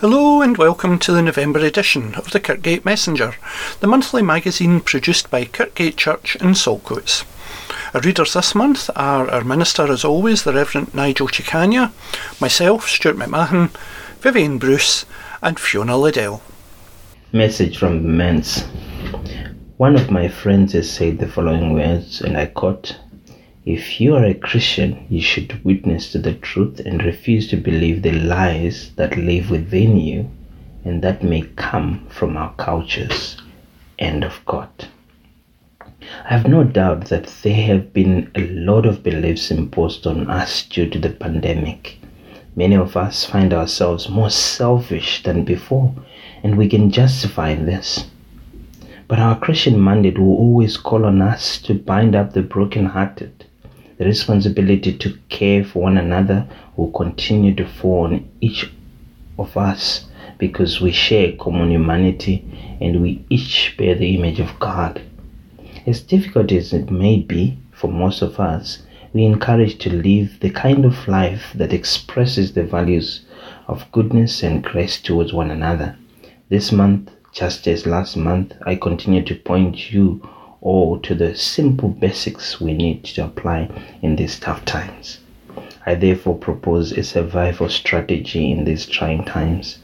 [0.00, 3.34] Hello and welcome to the November edition of the Kirkgate Messenger,
[3.80, 7.24] the monthly magazine produced by Kirkgate Church in Saltcoats.
[7.94, 11.92] Our readers this month are our minister, as always, the Reverend Nigel Chicania,
[12.38, 13.70] myself, Stuart McMahon,
[14.20, 15.06] Vivian Bruce,
[15.40, 16.42] and Fiona Liddell.
[17.32, 18.64] Message from the manse.
[19.78, 22.98] One of my friends has said the following words, and I quote
[23.66, 28.02] if you are a Christian, you should witness to the truth and refuse to believe
[28.02, 30.30] the lies that live within you
[30.84, 33.36] and that may come from our cultures.
[33.98, 34.86] End of quote.
[36.24, 40.62] I have no doubt that there have been a lot of beliefs imposed on us
[40.62, 41.98] due to the pandemic.
[42.54, 45.92] Many of us find ourselves more selfish than before,
[46.44, 48.06] and we can justify this.
[49.08, 53.35] But our Christian mandate will always call on us to bind up the brokenhearted
[53.98, 56.46] the responsibility to care for one another
[56.76, 58.70] will continue to fall on each
[59.38, 60.06] of us
[60.38, 62.44] because we share common humanity
[62.80, 65.00] and we each bear the image of God.
[65.86, 70.50] As difficult as it may be for most of us, we encourage to live the
[70.50, 73.22] kind of life that expresses the values
[73.66, 75.96] of goodness and grace towards one another.
[76.48, 80.20] This month, just as last month, I continue to point you
[80.66, 83.70] or to the simple basics we need to apply
[84.02, 85.20] in these tough times.
[85.86, 89.78] I therefore propose a survival strategy in these trying times.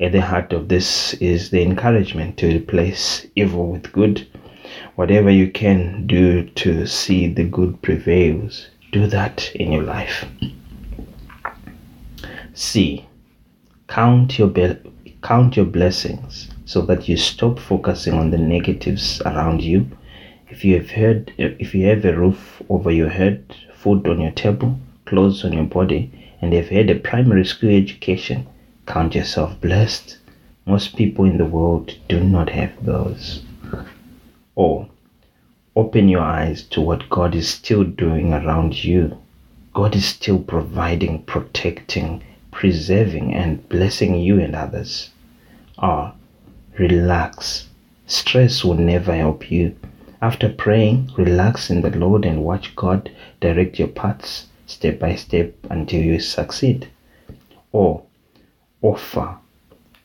[0.00, 4.26] At the heart of this is the encouragement to replace evil with good.
[4.94, 10.24] Whatever you can do to see the good prevails, do that in your life.
[12.54, 13.04] C.
[13.86, 14.78] Count your be-
[15.22, 19.86] count your blessings so that you stop focusing on the negatives around you
[20.48, 24.30] if you have heard, if you have a roof over your head, food on your
[24.30, 28.46] table, clothes on your body, and have had a primary school education,
[28.86, 30.18] count yourself blessed.
[30.64, 33.42] Most people in the world do not have those.
[34.54, 34.88] Or
[35.74, 39.18] open your eyes to what God is still doing around you.
[39.74, 45.10] God is still providing, protecting, preserving, and blessing you and others.
[45.78, 46.12] Or
[46.78, 47.68] relax.
[48.06, 49.76] Stress will never help you.
[50.22, 55.52] After praying, relax in the Lord and watch God direct your paths step by step
[55.68, 56.88] until you succeed.
[57.70, 58.02] Or
[58.80, 59.36] offer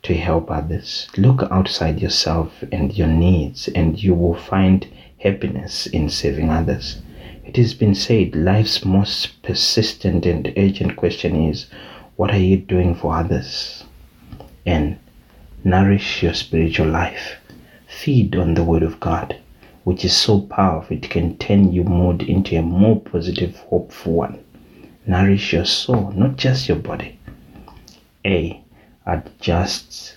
[0.03, 1.07] to help others.
[1.15, 4.85] Look outside yourself and your needs, and you will find
[5.19, 7.01] happiness in serving others.
[7.45, 11.67] It has been said life's most persistent and urgent question is
[12.17, 13.85] what are you doing for others?
[14.65, 14.99] And
[15.63, 17.37] nourish your spiritual life.
[17.87, 19.37] Feed on the Word of God
[19.83, 24.39] which is so powerful, it can turn your mood into a more positive, hopeful one.
[25.07, 27.17] Nourish your soul, not just your body.
[28.23, 28.61] A.
[29.05, 30.15] Adjust.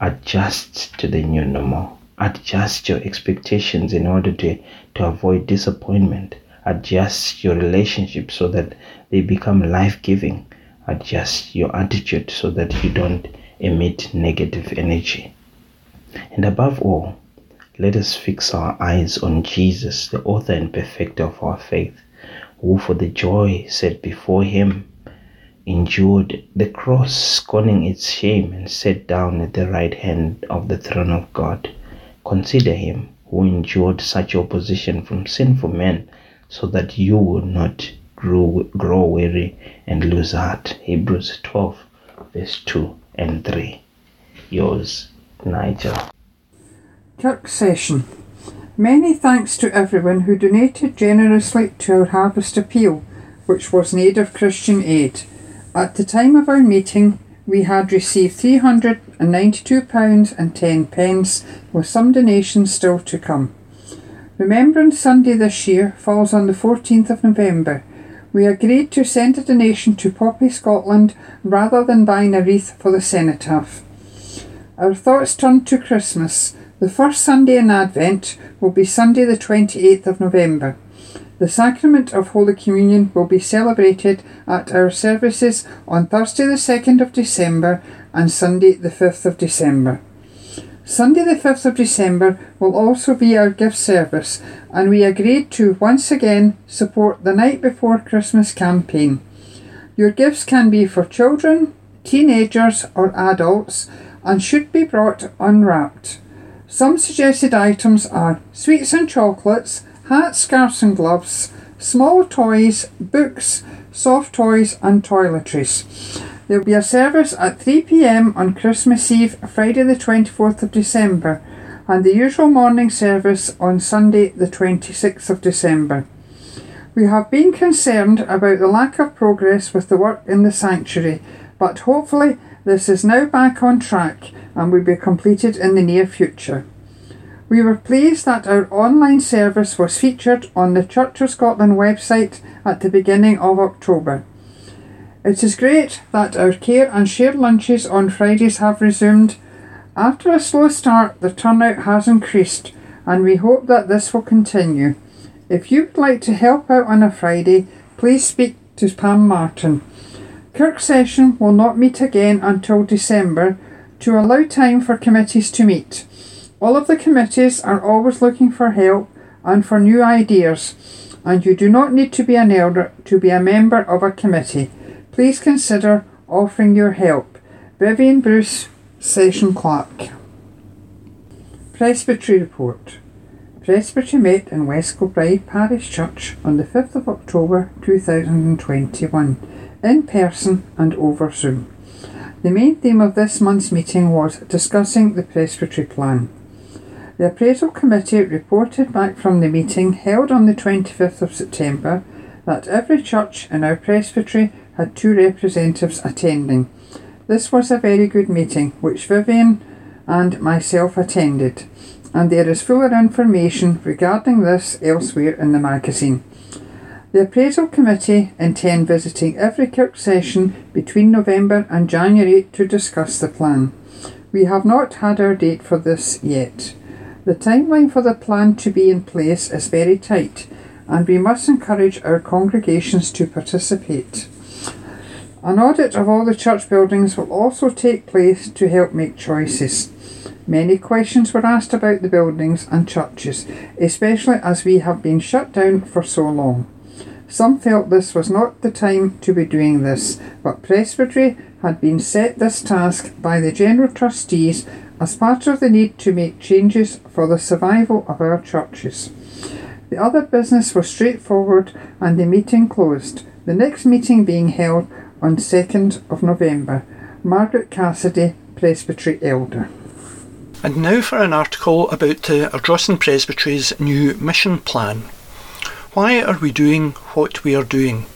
[0.00, 1.98] Adjust to the new normal.
[2.16, 4.58] Adjust your expectations in order to,
[4.94, 6.36] to avoid disappointment.
[6.64, 8.74] Adjust your relationship so that
[9.10, 10.46] they become life giving.
[10.86, 13.28] Adjust your attitude so that you don't
[13.60, 15.34] emit negative energy.
[16.32, 17.16] And above all,
[17.76, 22.00] let us fix our eyes on Jesus, the author and perfecter of our faith,
[22.60, 24.88] who for the joy set before him
[25.66, 30.78] endured the cross, scorning its shame, and sat down at the right hand of the
[30.78, 31.68] throne of God.
[32.24, 36.08] Consider him who endured such opposition from sinful men,
[36.48, 40.78] so that you will not grow, grow weary and lose heart.
[40.82, 41.78] Hebrews 12,
[42.32, 43.80] verse 2 and 3.
[44.50, 45.08] Yours,
[45.44, 46.13] Nigel.
[47.18, 48.04] Kirk session.
[48.76, 53.04] Many thanks to everyone who donated generously to our harvest appeal,
[53.46, 55.22] which was in aid of Christian aid.
[55.74, 62.10] At the time of our meeting, we had received £392 and 10 pence, with some
[62.12, 63.54] donations still to come.
[64.36, 67.84] Remembrance Sunday this year falls on the 14th of November.
[68.32, 71.14] We agreed to send a donation to Poppy Scotland
[71.44, 73.82] rather than buying a wreath for the cenotaph.
[74.76, 80.06] Our thoughts turn to Christmas the first Sunday in Advent will be Sunday, the 28th
[80.06, 80.76] of November.
[81.38, 87.00] The sacrament of Holy Communion will be celebrated at our services on Thursday, the 2nd
[87.00, 87.82] of December
[88.12, 90.00] and Sunday, the 5th of December.
[90.84, 95.78] Sunday, the 5th of December, will also be our gift service, and we agreed to
[95.80, 99.20] once again support the Night Before Christmas campaign.
[99.96, 101.72] Your gifts can be for children,
[102.04, 103.88] teenagers, or adults
[104.22, 106.18] and should be brought unwrapped.
[106.74, 113.62] Some suggested items are sweets and chocolates, hats, scarves and gloves, small toys, books,
[113.92, 115.84] soft toys and toiletries.
[116.48, 121.40] There will be a service at 3pm on Christmas Eve, Friday the 24th of December,
[121.86, 126.08] and the usual morning service on Sunday the 26th of December.
[126.96, 131.22] We have been concerned about the lack of progress with the work in the sanctuary,
[131.56, 136.06] but hopefully this is now back on track and will be completed in the near
[136.06, 136.64] future.
[137.48, 142.40] We were pleased that our online service was featured on the Church of Scotland website
[142.64, 144.24] at the beginning of October.
[145.24, 149.36] It is great that our care and shared lunches on Fridays have resumed.
[149.96, 152.72] After a slow start, the turnout has increased,
[153.06, 154.94] and we hope that this will continue.
[155.48, 159.82] If you would like to help out on a Friday, please speak to Pam Martin.
[160.54, 163.58] Kirk session will not meet again until December
[164.00, 166.06] to allow time for committees to meet.
[166.60, 169.10] All of the committees are always looking for help
[169.42, 170.74] and for new ideas,
[171.24, 174.12] and you do not need to be an elder to be a member of a
[174.12, 174.70] committee
[175.14, 177.38] please consider offering your help.
[177.78, 178.68] Vivian Bruce,
[178.98, 180.08] Session Clerk.
[181.72, 182.98] Presbytery Report.
[183.64, 190.64] Presbytery met in West Kilbride Parish Church on the 5th of October 2021, in person
[190.78, 191.70] and over Zoom.
[192.42, 196.28] The main theme of this month's meeting was discussing the presbytery plan.
[197.16, 202.02] The appraisal committee reported back from the meeting held on the 25th of September
[202.44, 206.68] that every church in our presbytery had two representatives attending.
[207.26, 209.62] This was a very good meeting, which Vivian
[210.06, 211.64] and myself attended,
[212.12, 216.22] and there is fuller information regarding this elsewhere in the magazine.
[217.14, 223.28] The appraisal committee intend visiting every Kirk session between November and January to discuss the
[223.28, 223.72] plan.
[224.32, 226.74] We have not had our date for this yet.
[227.24, 230.48] The timeline for the plan to be in place is very tight,
[230.88, 234.26] and we must encourage our congregations to participate.
[235.44, 239.92] An audit of all the church buildings will also take place to help make choices.
[240.48, 243.46] Many questions were asked about the buildings and churches,
[243.80, 246.66] especially as we have been shut down for so long.
[247.34, 251.98] Some felt this was not the time to be doing this, but Presbytery had been
[251.98, 254.64] set this task by the General Trustees
[255.00, 259.10] as part of the need to make changes for the survival of our churches.
[259.90, 264.86] The other business was straightforward and the meeting closed, the next meeting being held
[265.20, 266.86] on 2nd of November.
[267.24, 269.68] Margaret Cassidy, Presbytery Elder.
[270.62, 275.02] And now for an article about the Ardrossan Presbytery's new mission plan.
[275.94, 278.06] Why are we doing what we are doing?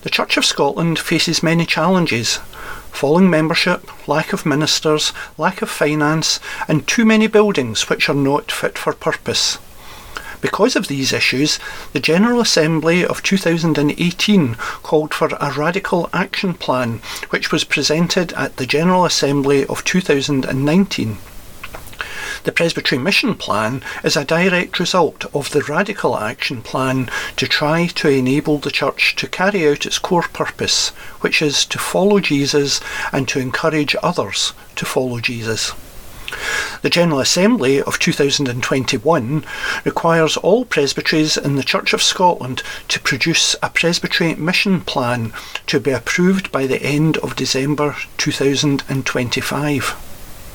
[0.00, 2.40] The Church of Scotland faces many challenges
[2.90, 8.50] falling membership, lack of ministers, lack of finance, and too many buildings which are not
[8.50, 9.58] fit for purpose.
[10.40, 11.60] Because of these issues,
[11.92, 17.00] the General Assembly of 2018 called for a radical action plan,
[17.30, 21.18] which was presented at the General Assembly of 2019.
[22.44, 27.86] The Presbytery Mission Plan is a direct result of the Radical Action Plan to try
[27.86, 30.88] to enable the Church to carry out its core purpose,
[31.20, 32.80] which is to follow Jesus
[33.12, 35.70] and to encourage others to follow Jesus.
[36.82, 39.44] The General Assembly of 2021
[39.84, 45.32] requires all presbyteries in the Church of Scotland to produce a presbytery mission plan
[45.68, 50.11] to be approved by the end of December 2025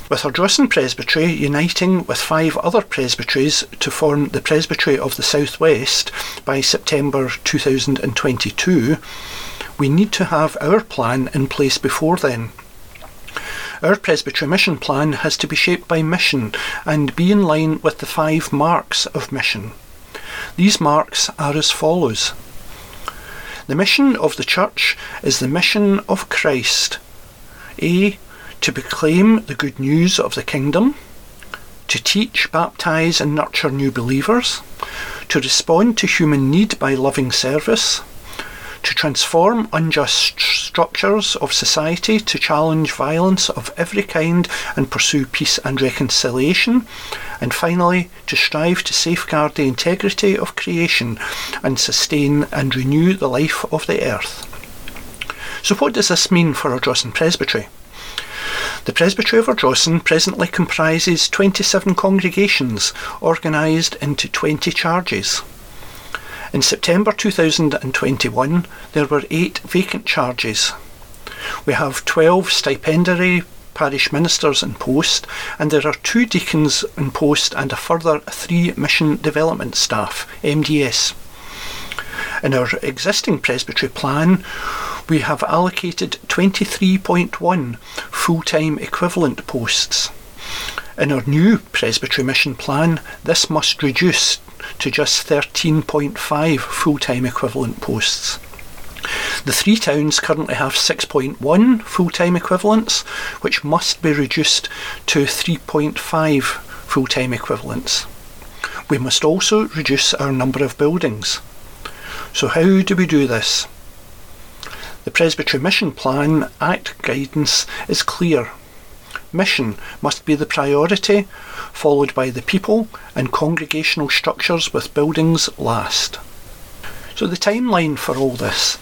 [0.10, 5.60] with Ardrossan Presbytery uniting with five other presbyteries to form the Presbytery of the South
[5.60, 6.12] West
[6.46, 8.98] by September 2022,
[9.78, 12.52] we need to have our plan in place before then.
[13.84, 16.54] Our presbytery mission plan has to be shaped by mission
[16.86, 19.72] and be in line with the five marks of mission.
[20.56, 22.34] These marks are as follows.
[23.68, 27.00] The mission of the Church is the mission of Christ.
[27.82, 28.18] A.
[28.62, 30.96] To proclaim the good news of the kingdom.
[31.88, 34.62] To teach, baptize, and nurture new believers.
[35.30, 38.02] To respond to human need by loving service
[38.88, 44.48] to transform unjust structures of society, to challenge violence of every kind
[44.78, 46.88] and pursue peace and reconciliation,
[47.42, 51.20] and finally, to strive to safeguard the integrity of creation
[51.62, 54.46] and sustain and renew the life of the earth.
[55.62, 57.68] So, what does this mean for our Ardrossan Presbytery?
[58.86, 65.42] The Presbytery of Ardrossan presently comprises 27 congregations organised into 20 charges.
[66.54, 70.72] In September 2021, there were eight vacant charges.
[71.66, 75.28] We have 12 stipendiary parish ministers in post,
[75.60, 81.14] and there are two deacons in post and a further three mission development staff, MDS.
[82.44, 84.44] In our existing presbytery plan,
[85.10, 90.12] we have allocated 23.1 full time equivalent posts.
[90.98, 94.40] In our new presbytery mission plan, this must reduce
[94.80, 98.38] to just 13.5 full time equivalent posts.
[99.46, 103.02] The three towns currently have 6.1 full time equivalents,
[103.42, 104.70] which must be reduced
[105.08, 108.06] to 3.5 full time equivalents.
[108.90, 111.40] We must also reduce our number of buildings.
[112.34, 113.68] So, how do we do this?
[115.06, 118.52] The Presbytery Mission Plan Act guidance is clear.
[119.32, 121.28] Mission must be the priority,
[121.74, 126.20] followed by the people and congregational structures with buildings last.
[127.16, 128.78] So the timeline for all this.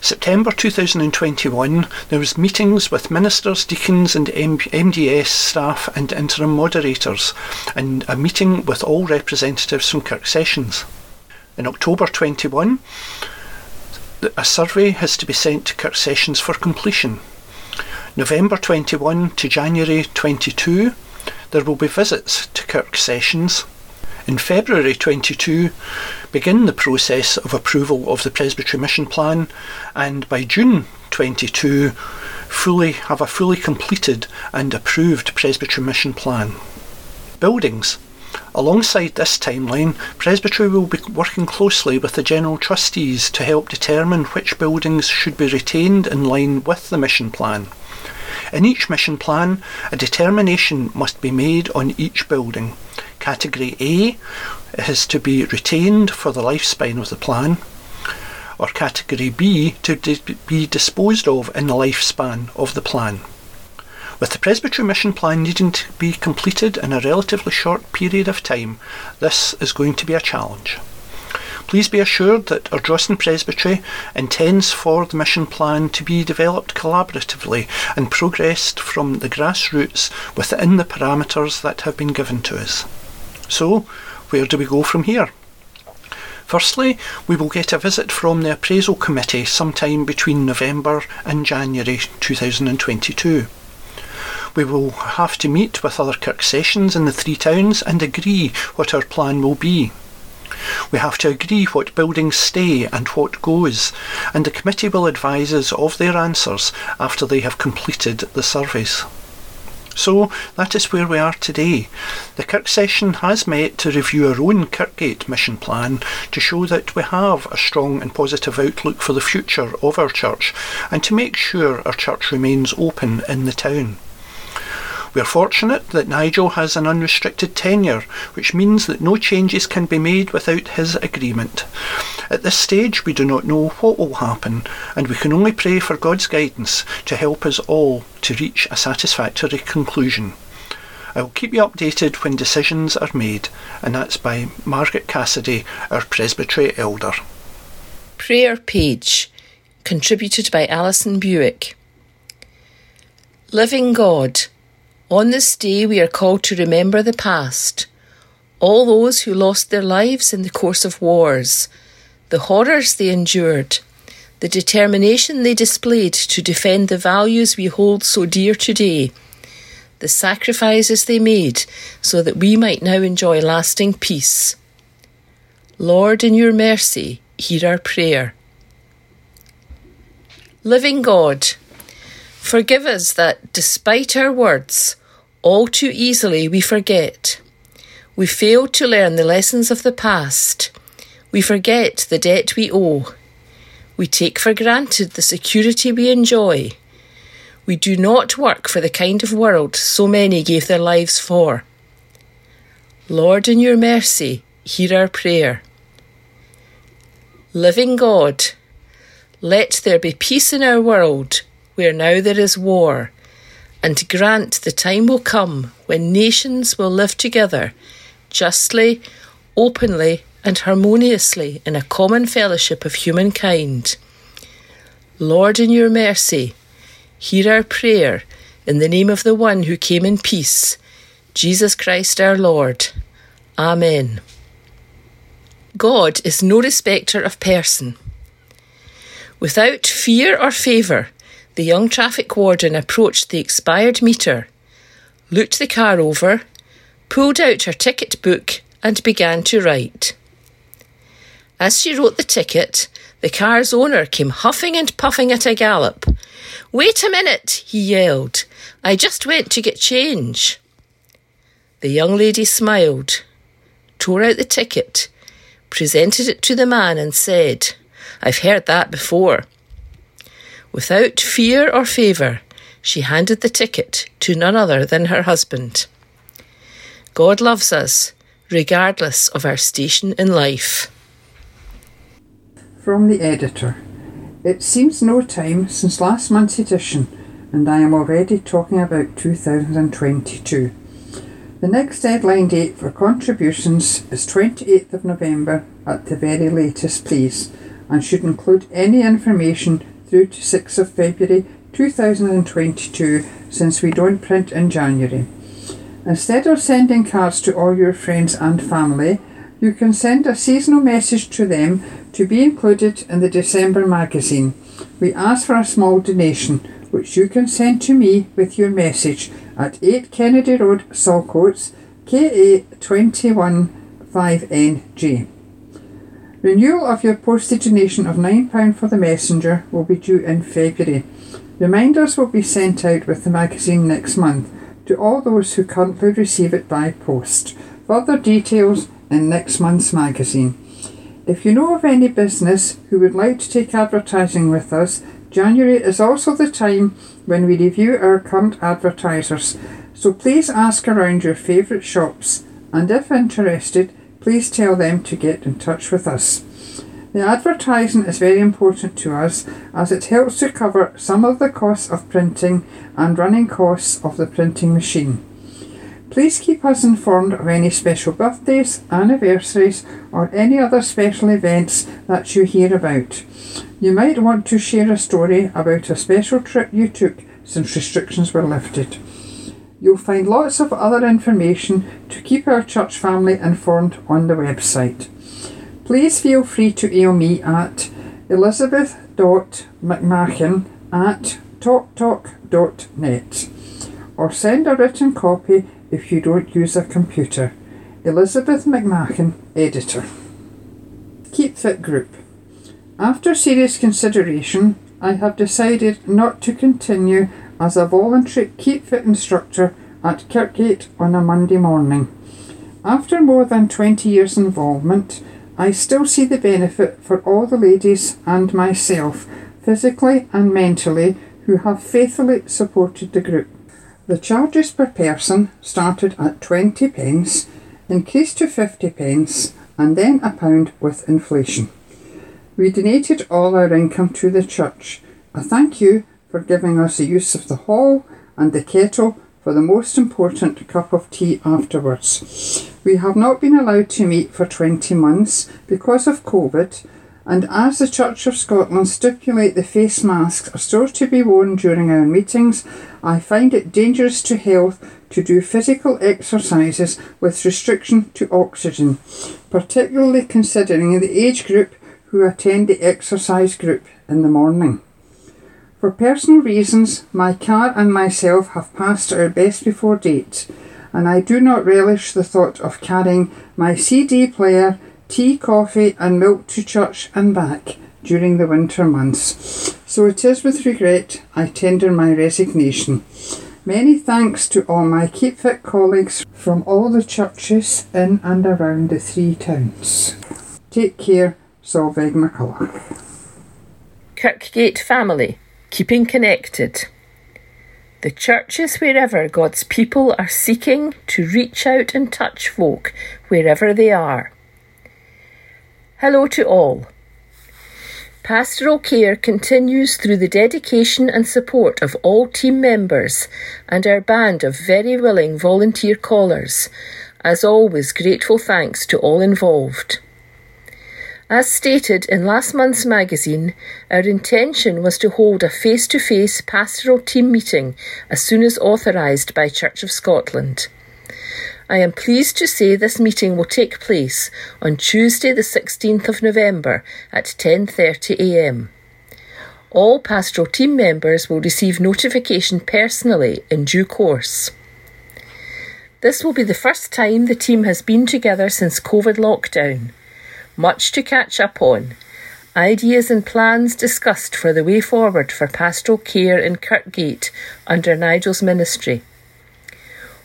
[0.00, 7.34] September 2021, there was meetings with ministers, deacons and MDS staff and interim moderators
[7.76, 10.84] and a meeting with all representatives from Kirk Sessions.
[11.56, 12.78] In October 21,
[14.36, 17.20] a survey has to be sent to Kirk Sessions for completion.
[18.16, 20.92] November 21 to January 22,
[21.50, 23.64] there will be visits to Kirk Sessions.
[24.26, 25.70] In February 22,
[26.30, 29.48] begin the process of approval of the Presbytery Mission Plan,
[29.94, 36.54] and by June 22, fully have a fully completed and approved Presbytery Mission Plan.
[37.40, 37.98] Buildings.
[38.52, 44.24] Alongside this timeline, Presbytery will be working closely with the General Trustees to help determine
[44.24, 47.68] which buildings should be retained in line with the mission plan.
[48.52, 52.76] In each mission plan, a determination must be made on each building.
[53.20, 54.16] Category A
[54.76, 57.58] is to be retained for the lifespan of the plan,
[58.58, 59.96] or Category B to
[60.48, 63.20] be disposed of in the lifespan of the plan.
[64.20, 68.42] With the Presbytery Mission Plan needing to be completed in a relatively short period of
[68.42, 68.78] time,
[69.18, 70.78] this is going to be a challenge.
[71.66, 73.82] Please be assured that Ardrossan Presbytery
[74.14, 80.76] intends for the mission plan to be developed collaboratively and progressed from the grassroots within
[80.76, 82.84] the parameters that have been given to us.
[83.48, 83.86] So,
[84.28, 85.30] where do we go from here?
[86.44, 92.00] Firstly, we will get a visit from the appraisal committee sometime between November and January
[92.20, 93.46] 2022.
[94.54, 98.48] We will have to meet with other Kirk sessions in the three towns and agree
[98.76, 99.92] what our plan will be.
[100.90, 103.92] We have to agree what buildings stay and what goes,
[104.34, 109.04] and the committee will advise us of their answers after they have completed the surveys.
[109.94, 111.88] So that is where we are today.
[112.36, 116.00] The Kirk session has met to review our own Kirkgate mission plan
[116.32, 120.08] to show that we have a strong and positive outlook for the future of our
[120.08, 120.54] church
[120.90, 123.98] and to make sure our church remains open in the town.
[125.12, 128.02] We are fortunate that Nigel has an unrestricted tenure,
[128.34, 131.64] which means that no changes can be made without his agreement.
[132.30, 134.62] At this stage, we do not know what will happen,
[134.94, 138.76] and we can only pray for God's guidance to help us all to reach a
[138.76, 140.34] satisfactory conclusion.
[141.16, 143.48] I will keep you updated when decisions are made,
[143.82, 147.12] and that's by Margaret Cassidy, our Presbytery Elder.
[148.16, 149.28] Prayer page,
[149.82, 151.76] contributed by Alison Buick.
[153.50, 154.42] Living God,
[155.10, 157.86] on this day, we are called to remember the past,
[158.60, 161.68] all those who lost their lives in the course of wars,
[162.28, 163.80] the horrors they endured,
[164.38, 169.10] the determination they displayed to defend the values we hold so dear today,
[169.98, 171.64] the sacrifices they made
[172.00, 174.54] so that we might now enjoy lasting peace.
[175.76, 178.34] Lord, in your mercy, hear our prayer.
[180.62, 181.48] Living God,
[182.36, 184.96] forgive us that, despite our words,
[185.42, 187.40] all too easily we forget.
[188.16, 190.70] We fail to learn the lessons of the past.
[191.32, 193.14] We forget the debt we owe.
[193.96, 196.72] We take for granted the security we enjoy.
[197.66, 201.64] We do not work for the kind of world so many gave their lives for.
[203.08, 205.62] Lord, in your mercy, hear our prayer.
[207.52, 208.44] Living God,
[209.40, 211.42] let there be peace in our world
[211.74, 213.10] where now there is war
[213.82, 217.72] and grant the time will come when nations will live together
[218.30, 219.02] justly,
[219.56, 223.96] openly, and harmoniously in a common fellowship of humankind.
[225.18, 226.54] Lord, in your mercy,
[227.18, 228.22] hear our prayer
[228.66, 230.78] in the name of the one who came in peace,
[231.34, 232.88] Jesus Christ our Lord.
[233.58, 234.20] Amen.
[235.76, 237.96] God is no respecter of person.
[239.38, 241.08] Without fear or favour,
[241.60, 244.48] the young traffic warden approached the expired meter,
[245.30, 246.40] looked the car over,
[247.10, 250.16] pulled out her ticket book, and began to write.
[251.58, 252.88] As she wrote the ticket,
[253.20, 256.06] The car's owner came huffing and puffing at a gallop.
[256.72, 258.46] Wait a minute, he yelled.
[258.82, 260.58] I just went to get change.
[261.80, 263.22] The young lady smiled,
[263.98, 265.08] tore out the ticket,
[265.68, 267.74] presented it to the man, and said,
[268.22, 269.44] I've heard that before.
[270.72, 272.40] Without fear or favour,
[272.80, 275.86] she handed the ticket to none other than her husband.
[277.14, 278.12] God loves us,
[278.50, 280.90] regardless of our station in life.
[282.82, 283.76] From the editor.
[284.42, 287.08] It seems no time since last month's edition,
[287.52, 290.70] and I am already talking about 2022.
[291.60, 297.50] The next deadline date for contributions is 28th of November at the very latest, please,
[297.90, 304.50] and should include any information through to 6th of February 2022 since we don't print
[304.50, 305.24] in January.
[306.04, 309.20] Instead of sending cards to all your friends and family,
[309.60, 314.52] you can send a seasonal message to them to be included in the December magazine.
[314.98, 316.58] We ask for a small donation,
[316.90, 321.70] which you can send to me with your message at 8 Kennedy Road, Saltcoats,
[322.06, 325.28] KA 215NG.
[326.42, 331.04] Renewal of your postage donation of £9 for the messenger will be due in February.
[331.58, 334.50] Reminders will be sent out with the magazine next month
[334.86, 337.58] to all those who currently receive it by post.
[337.86, 340.56] Further details in next month's magazine.
[341.26, 345.76] If you know of any business who would like to take advertising with us, January
[345.76, 349.58] is also the time when we review our current advertisers.
[349.92, 355.44] So please ask around your favourite shops and if interested, please tell them to get
[355.44, 356.44] in touch with us.
[357.12, 361.48] The advertising is very important to us as it helps to cover some of the
[361.48, 362.64] costs of printing
[362.96, 365.24] and running costs of the printing machine.
[366.10, 372.34] Please keep us informed of any special birthdays, anniversaries, or any other special events that
[372.34, 373.24] you hear about.
[373.80, 378.34] You might want to share a story about a special trip you took since restrictions
[378.34, 378.98] were lifted.
[379.80, 385.08] You'll find lots of other information to keep our church family informed on the website.
[385.84, 387.90] Please feel free to email me at
[388.28, 393.48] elizabeth.mcmahon at talktalk.net
[394.16, 397.54] or send a written copy if you don't use a computer.
[398.04, 400.04] Elizabeth McMahon, Editor.
[401.32, 402.08] Keep Fit Group.
[402.98, 407.30] After serious consideration, I have decided not to continue
[407.60, 412.08] as a voluntary Keep Fit instructor at Kirkgate on a Monday morning.
[412.84, 415.22] After more than 20 years' involvement,
[415.58, 419.26] I still see the benefit for all the ladies and myself,
[419.62, 423.48] physically and mentally, who have faithfully supported the group.
[424.06, 427.46] The charges per person started at 20 pence,
[427.90, 431.68] increased to 50 pence, and then a pound with inflation.
[432.56, 435.02] We donated all our income to the church.
[435.34, 438.04] A thank you for giving us the use of the hall
[438.36, 442.70] and the kettle for the most important cup of tea afterwards.
[442.84, 446.86] We have not been allowed to meet for 20 months because of COVID,
[447.26, 451.56] and as the Church of Scotland stipulate the face masks are still to be worn
[451.56, 452.64] during our meetings,
[453.02, 458.98] I find it dangerous to health to do physical exercises with restriction to oxygen,
[459.50, 461.74] particularly considering the age group
[462.06, 464.80] who attend the exercise group in the morning.
[465.80, 470.46] For personal reasons, my car and myself have passed our best before date,
[470.92, 476.20] and I do not relish the thought of carrying my CD player, tea, coffee, and
[476.20, 479.74] milk to church and back during the winter months.
[479.86, 483.02] So it is with regret I tender my resignation.
[483.64, 488.90] Many thanks to all my Keep Fit colleagues from all the churches in and around
[488.90, 490.14] the three towns.
[490.70, 492.70] Take care, Solveig McCulloch.
[494.14, 495.38] Kirkgate family
[495.70, 496.86] keeping connected.
[498.02, 502.92] The church is wherever God's people are seeking to reach out and touch folk
[503.28, 504.32] wherever they are.
[505.98, 506.86] Hello to all.
[508.22, 513.28] Pastoral care continues through the dedication and support of all team members
[513.68, 516.68] and our band of very willing volunteer callers.
[517.22, 519.98] As always, grateful thanks to all involved.
[521.30, 523.54] As stated in last month's magazine,
[523.88, 527.76] our intention was to hold a face to face pastoral team meeting
[528.10, 530.66] as soon as authorised by Church of Scotland.
[531.68, 536.20] I am pleased to say this meeting will take place on Tuesday the 16th of
[536.20, 538.70] November at 10:30 a.m.
[539.70, 544.50] All pastoral team members will receive notification personally in due course.
[546.00, 549.92] This will be the first time the team has been together since COVID lockdown
[550.56, 551.94] much to catch up on,
[552.56, 557.30] ideas and plans discussed for the way forward for pastoral care in Kirkgate
[557.66, 559.02] under Nigel's ministry.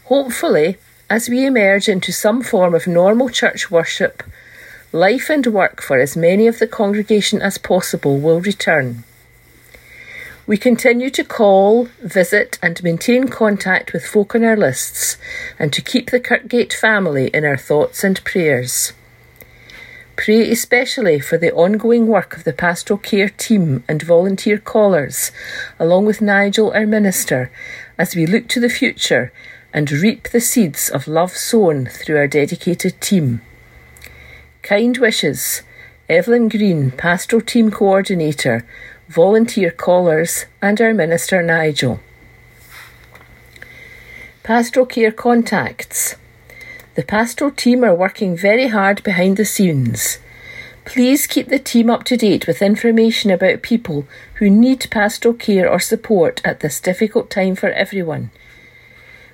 [0.05, 0.77] Hopefully,
[1.09, 4.23] as we emerge into some form of normal church worship,
[4.91, 9.03] life and work for as many of the congregation as possible will return.
[10.47, 15.17] We continue to call, visit, and maintain contact with folk on our lists,
[15.57, 18.93] and to keep the Kirkgate family in our thoughts and prayers.
[20.15, 25.31] Pray especially for the ongoing work of the pastoral care team and volunteer callers,
[25.77, 27.51] along with Nigel, our minister,
[27.97, 29.31] as we look to the future
[29.73, 33.41] and reap the seeds of love sown through our dedicated team.
[34.61, 35.63] Kind wishes,
[36.07, 38.65] Evelyn Green, Pastoral Team Coordinator,
[39.09, 41.99] volunteer callers, and our Minister Nigel.
[44.43, 46.15] Pastoral Care Contacts.
[46.95, 50.19] The pastoral team are working very hard behind the scenes.
[50.85, 55.69] Please keep the team up to date with information about people who need pastoral care
[55.69, 58.31] or support at this difficult time for everyone.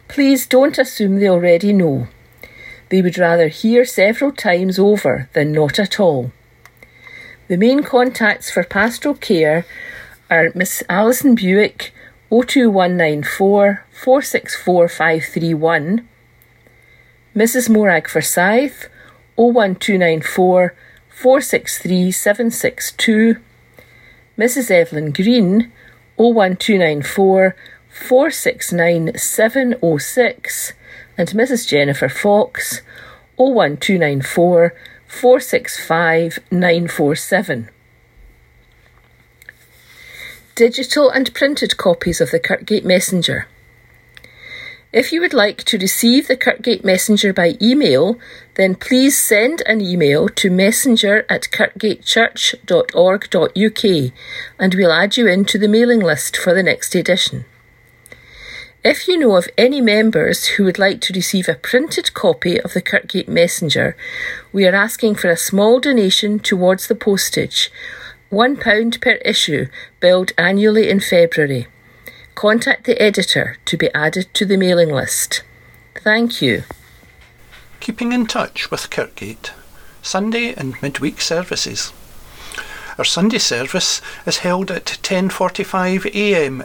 [0.08, 2.08] Please don't assume they already know.
[2.89, 6.32] They would rather hear several times over than not at all.
[7.47, 9.65] The main contacts for pastoral care
[10.30, 11.93] are Miss Alison Buick,
[12.30, 16.08] 02194 464 531,
[17.36, 17.70] Mrs.
[17.70, 18.89] Morag Forsyth,
[19.38, 20.76] 01294
[21.10, 23.38] 463 762,
[24.38, 24.70] Mrs.
[24.70, 25.72] Evelyn Green,
[26.17, 27.56] 01294
[27.89, 30.74] 469 706,
[31.17, 31.67] and Mrs.
[31.67, 32.82] Jennifer Fox,
[33.38, 34.74] 01294
[35.08, 37.70] 465 947.
[40.56, 43.48] Digital and printed copies of the Kirkgate Messenger.
[44.93, 48.19] If you would like to receive the Kirkgate Messenger by email,
[48.56, 54.13] then please send an email to messenger at kirkgatechurch.org.uk
[54.60, 57.45] and we'll add you into the mailing list for the next edition.
[58.84, 62.73] If you know of any members who would like to receive a printed copy of
[62.73, 63.95] the Kirkgate Messenger,
[64.51, 67.71] we are asking for a small donation towards the postage,
[68.30, 69.67] £1 per issue,
[70.01, 71.69] billed annually in February.
[72.41, 75.43] Contact the editor to be added to the mailing list.
[76.04, 76.63] Thank you.
[77.80, 79.51] Keeping in touch with Kirkgate,
[80.01, 81.93] Sunday and midweek services.
[82.97, 86.63] Our Sunday service is held at 10:45 a.m.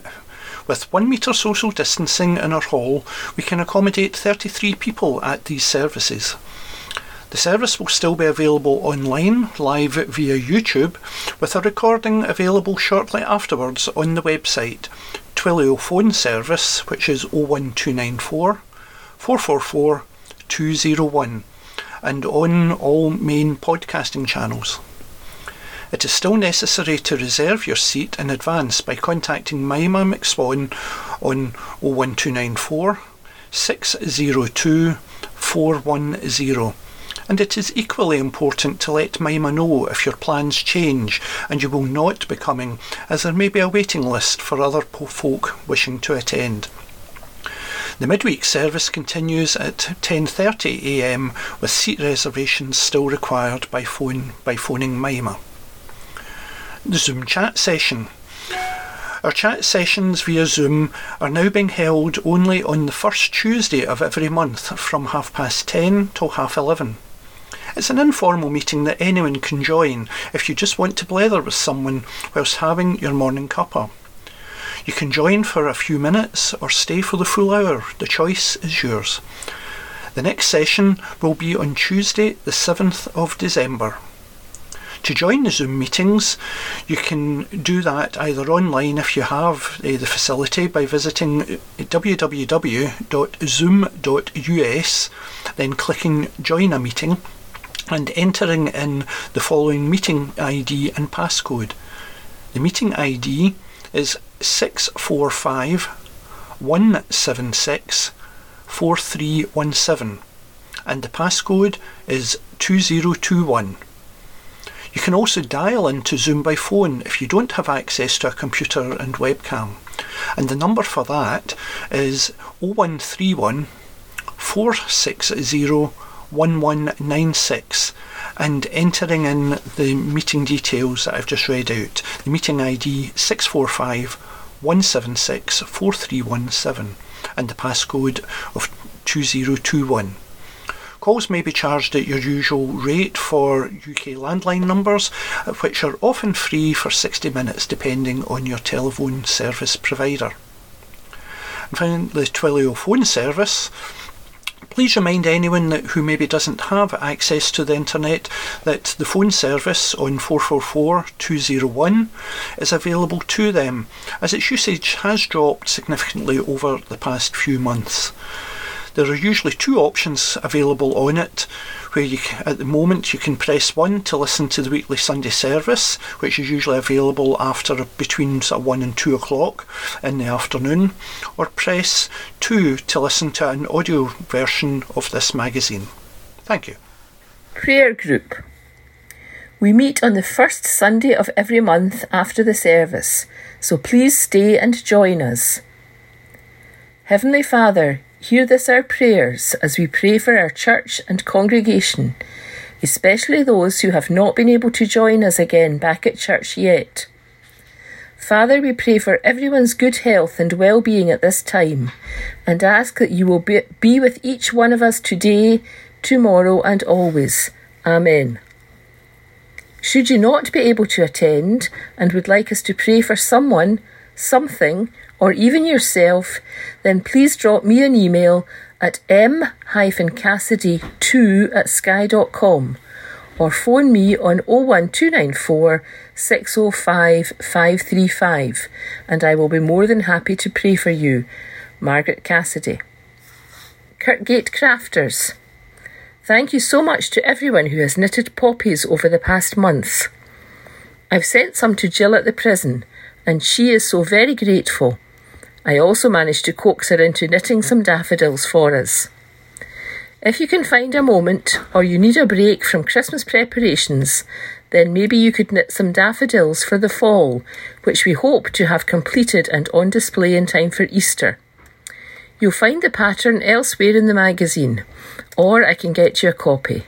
[0.67, 3.05] With one metre social distancing in our hall,
[3.37, 6.37] we can accommodate 33 people at these services.
[7.29, 10.97] The service will still be available online, live via YouTube,
[11.39, 14.89] with a recording available shortly afterwards on the website.
[15.37, 18.61] Twilio phone service, which is 01294
[19.17, 20.05] 444
[20.49, 21.45] 201,
[22.03, 24.81] and on all main podcasting channels.
[25.93, 30.73] It is still necessary to reserve your seat in advance by contacting Mima McSwan
[31.23, 32.99] on 01294
[33.53, 36.75] 602 410.
[37.29, 41.69] And it is equally important to let Mima know if your plans change and you
[41.69, 45.99] will not be coming, as there may be a waiting list for other folk wishing
[46.01, 46.69] to attend.
[47.99, 51.33] The midweek service continues at 10:30 a.m.
[51.61, 55.39] with seat reservations still required by phone by phoning Mima
[56.89, 58.07] the Zoom chat session.
[59.25, 64.01] Our chat sessions via Zoom are now being held only on the first Tuesday of
[64.01, 66.97] every month from half past 10 till half 11.
[67.77, 71.53] It's an informal meeting that anyone can join if you just want to blether with
[71.53, 73.91] someone whilst having your morning cuppa.
[74.87, 77.85] You can join for a few minutes or stay for the full hour.
[77.99, 79.21] The choice is yours.
[80.15, 83.99] The next session will be on Tuesday, the 7th of December.
[85.03, 86.39] To join the Zoom meetings,
[86.89, 91.43] you can do that either online if you have uh, the facility by visiting
[91.77, 92.41] www.zoom.us,
[95.57, 97.19] then clicking Join a Meeting
[97.89, 99.01] and entering in
[99.33, 101.73] the following meeting ID and passcode.
[102.53, 103.55] The meeting ID
[103.93, 105.85] is 645
[106.59, 108.11] 176
[108.67, 110.19] 4317
[110.85, 113.77] and the passcode is 2021.
[114.93, 118.33] You can also dial into Zoom by phone if you don't have access to a
[118.33, 119.75] computer and webcam.
[120.37, 121.55] And the number for that
[121.91, 122.29] is
[122.61, 123.67] 0131
[124.37, 127.93] 460 1196
[128.37, 132.03] and entering in the meeting details that I've just read out.
[132.25, 134.15] The meeting ID 645
[134.61, 136.97] 176 4317
[137.37, 138.21] and the passcode
[138.55, 138.69] of
[139.05, 140.17] 2021.
[141.01, 145.09] Calls may be charged at your usual rate for UK landline numbers,
[145.61, 150.33] which are often free for 60 minutes depending on your telephone service provider.
[151.71, 153.71] And finally, the Twilio phone service.
[154.77, 158.29] Please remind anyone that, who maybe doesn't have access to the internet
[158.65, 162.11] that the phone service on 444 201
[162.59, 163.87] is available to them,
[164.21, 168.13] as its usage has dropped significantly over the past few months.
[168.97, 171.47] There are usually two options available on it,
[171.97, 175.31] where you at the moment you can press one to listen to the weekly Sunday
[175.31, 179.67] service, which is usually available after between sort of one and two o'clock
[180.03, 180.93] in the afternoon,
[181.39, 185.87] or press two to listen to an audio version of this magazine.
[186.45, 186.77] Thank you.
[187.55, 188.45] Prayer Group.
[189.59, 193.25] We meet on the first Sunday of every month after the service,
[193.59, 195.63] so please stay and join us.
[197.05, 202.17] Heavenly Father, Hear this our prayers as we pray for our church and congregation,
[202.83, 207.07] especially those who have not been able to join us again back at church yet.
[208.19, 211.93] Father, we pray for everyone's good health and well being at this time
[212.45, 215.61] and ask that you will be, be with each one of us today,
[216.03, 217.53] tomorrow, and always.
[217.87, 218.41] Amen.
[219.81, 223.79] Should you not be able to attend and would like us to pray for someone,
[224.17, 226.41] something, or even yourself,
[226.83, 228.47] then please drop me an email
[228.81, 232.77] at m-cassidy2 at sky.com
[233.39, 235.83] or phone me on 01294
[236.15, 238.69] 605 535
[239.09, 241.25] and I will be more than happy to pray for you.
[241.81, 242.81] Margaret Cassidy.
[243.99, 245.35] Kirkgate Crafters.
[246.25, 250.09] Thank you so much to everyone who has knitted poppies over the past month.
[251.11, 252.85] I've sent some to Jill at the prison,
[253.27, 254.99] and she is so very grateful.
[255.67, 259.09] I also managed to coax her into knitting some daffodils for us.
[260.23, 264.23] If you can find a moment or you need a break from Christmas preparations,
[264.71, 267.43] then maybe you could knit some daffodils for the fall,
[267.83, 271.39] which we hope to have completed and on display in time for Easter.
[272.41, 274.85] You'll find the pattern elsewhere in the magazine,
[275.37, 276.85] or I can get you a copy.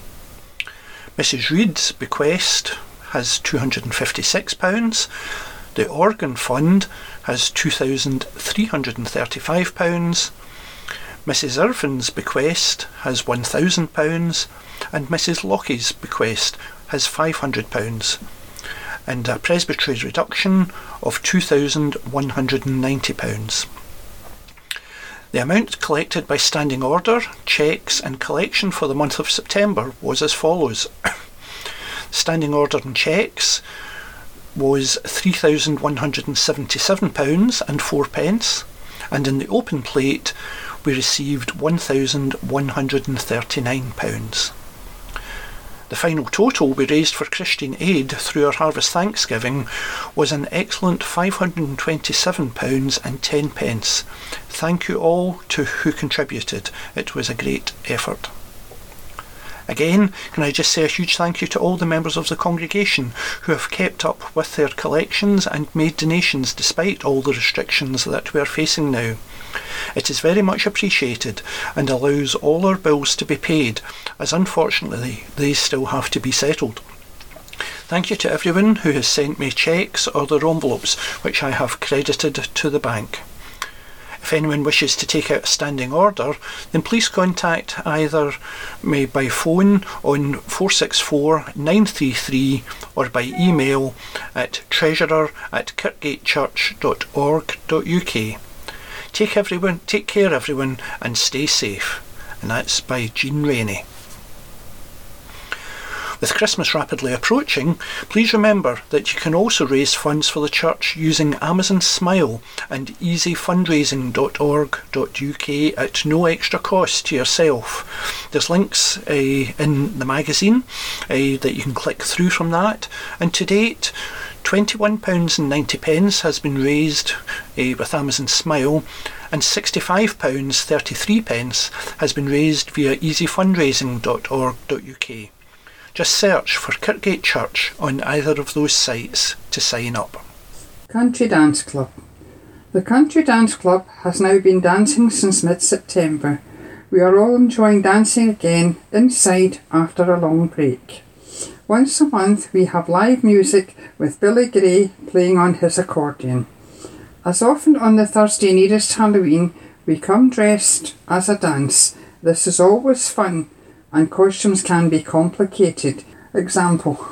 [1.17, 1.49] Mrs.
[1.49, 2.69] Reed's bequest
[3.09, 5.07] has £256.
[5.73, 6.87] The Organ Fund
[7.23, 10.31] has £2,335.
[11.25, 11.57] Mrs.
[11.57, 14.47] Irvin's bequest has £1,000
[14.91, 15.43] and Mrs.
[15.43, 16.55] Lockie's bequest
[16.89, 18.23] has £500
[19.07, 23.65] and a presbytery reduction of £2,190.
[25.31, 30.21] The amount collected by standing order, cheques, and collection for the month of September was
[30.21, 30.87] as follows.
[32.11, 33.63] standing order and cheques
[34.55, 38.63] was £3,177 and 4 pence,
[39.11, 40.31] and in the open plate
[40.85, 44.51] we received £1,139.
[45.87, 49.67] The final total we raised for Christian Aid through our Harvest Thanksgiving
[50.15, 54.03] was an excellent £527 and 10 pence.
[54.49, 56.71] Thank you all to who contributed.
[56.95, 58.29] It was a great effort.
[59.67, 62.35] Again, can I just say a huge thank you to all the members of the
[62.35, 68.05] congregation who have kept up with their collections and made donations despite all the restrictions
[68.05, 69.15] that we are facing now.
[69.95, 71.41] It is very much appreciated
[71.75, 73.81] and allows all our bills to be paid,
[74.19, 76.81] as unfortunately they still have to be settled.
[77.87, 81.79] Thank you to everyone who has sent me cheques or their envelopes, which I have
[81.79, 83.19] credited to the bank.
[84.25, 86.33] If anyone wishes to take out a standing order,
[86.71, 88.33] then please contact either
[88.81, 92.63] me by phone on 464 933
[92.95, 93.93] or by email
[94.33, 98.41] at treasurer at kirkgatechurch.org.uk.
[99.15, 102.01] Take everyone, take care everyone, and stay safe.
[102.41, 103.85] And that's by Jean Rainey.
[106.19, 107.75] With Christmas rapidly approaching,
[108.09, 112.89] please remember that you can also raise funds for the church using Amazon Smile and
[112.99, 118.27] easyfundraising.org.uk at no extra cost to yourself.
[118.33, 120.65] There's links uh, in the magazine
[121.03, 122.89] uh, that you can click through from that,
[123.21, 123.93] and to date,
[124.45, 128.83] £21.90 has been raised uh, with Amazon Smile,
[129.31, 135.31] and £65.33 has been raised via easyfundraising.org.uk.
[135.95, 140.23] Just search for Kirkgate Church on either of those sites to sign up.
[140.89, 141.89] Country Dance Club.
[142.71, 146.39] The Country Dance Club has now been dancing since mid September.
[146.91, 151.01] We are all enjoying dancing again inside after a long break.
[151.67, 156.45] Once a month, we have live music with Billy Gray playing on his accordion.
[157.25, 159.51] As often on the Thursday nearest Halloween,
[159.87, 161.95] we come dressed as a dance.
[162.21, 163.49] This is always fun
[163.91, 166.03] and costumes can be complicated.
[166.35, 167.03] Example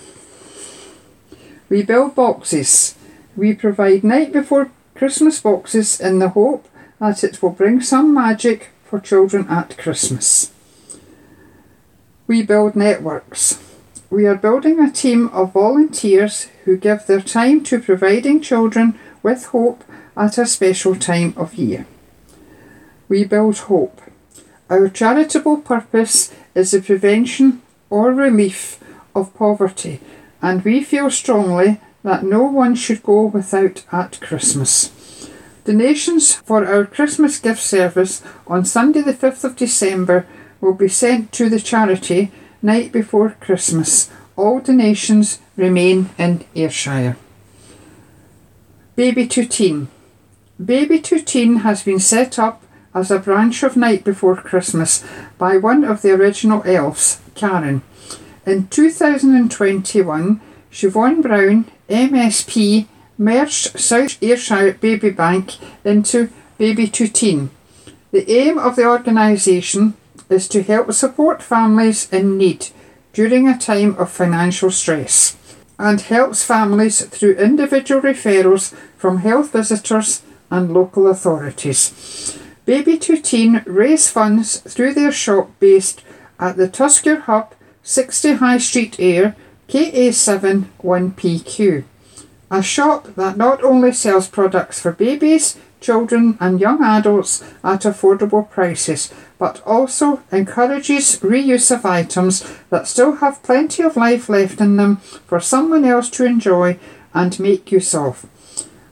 [1.68, 2.94] we build boxes.
[3.36, 6.66] We provide night before Christmas boxes in the hope
[6.98, 10.50] that it will bring some magic for children at Christmas.
[12.26, 13.67] We build networks.
[14.10, 19.46] We are building a team of volunteers who give their time to providing children with
[19.46, 19.84] hope
[20.16, 21.86] at a special time of year.
[23.06, 24.00] We build hope.
[24.70, 28.82] Our charitable purpose is the prevention or relief
[29.14, 30.00] of poverty,
[30.40, 34.90] and we feel strongly that no one should go without at Christmas.
[35.64, 40.26] Donations for our Christmas gift service on Sunday, the 5th of December,
[40.62, 42.32] will be sent to the charity
[42.62, 44.10] night before Christmas.
[44.36, 47.16] All donations remain in Ayrshire.
[48.96, 49.88] Baby to Teen.
[50.64, 52.62] Baby to Teen has been set up
[52.94, 55.04] as a branch of Night Before Christmas
[55.38, 57.82] by one of the original elves, Karen.
[58.44, 60.40] In 2021,
[60.72, 62.86] Siobhian Brown, MSP,
[63.16, 67.50] merged South Ayrshire Baby Bank into Baby to Teen.
[68.10, 69.94] The aim of the organisation
[70.28, 72.68] is to help support families in need
[73.12, 75.36] during a time of financial stress
[75.78, 82.38] and helps families through individual referrals from health visitors and local authorities.
[82.64, 86.02] Baby to Teen raise funds through their shop based
[86.38, 89.34] at the Tusker Hub, 60 High Street Ayr,
[89.68, 91.84] KA7 1PQ.
[92.50, 98.48] A shop that not only sells products for babies, children, and young adults at affordable
[98.48, 104.76] prices, but also encourages reuse of items that still have plenty of life left in
[104.76, 106.78] them for someone else to enjoy
[107.14, 108.26] and make use of.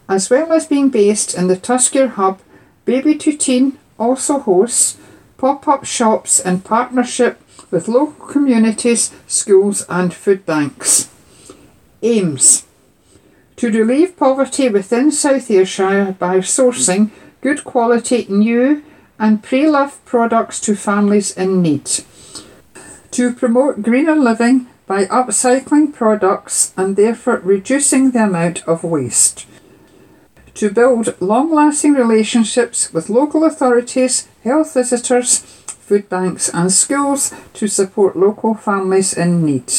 [0.08, 2.40] As well as being based in the Tusker Hub,
[2.84, 4.96] Baby to Teen also hosts
[5.38, 11.10] pop up shops in partnership with local communities, schools, and food banks.
[12.02, 12.65] Aims
[13.56, 18.82] to relieve poverty within South Ayrshire by sourcing good quality new
[19.18, 21.90] and pre-loved products to families in need.
[23.12, 29.46] To promote greener living by upcycling products and therefore reducing the amount of waste.
[30.54, 37.68] To build long lasting relationships with local authorities, health visitors, food banks, and schools to
[37.68, 39.72] support local families in need.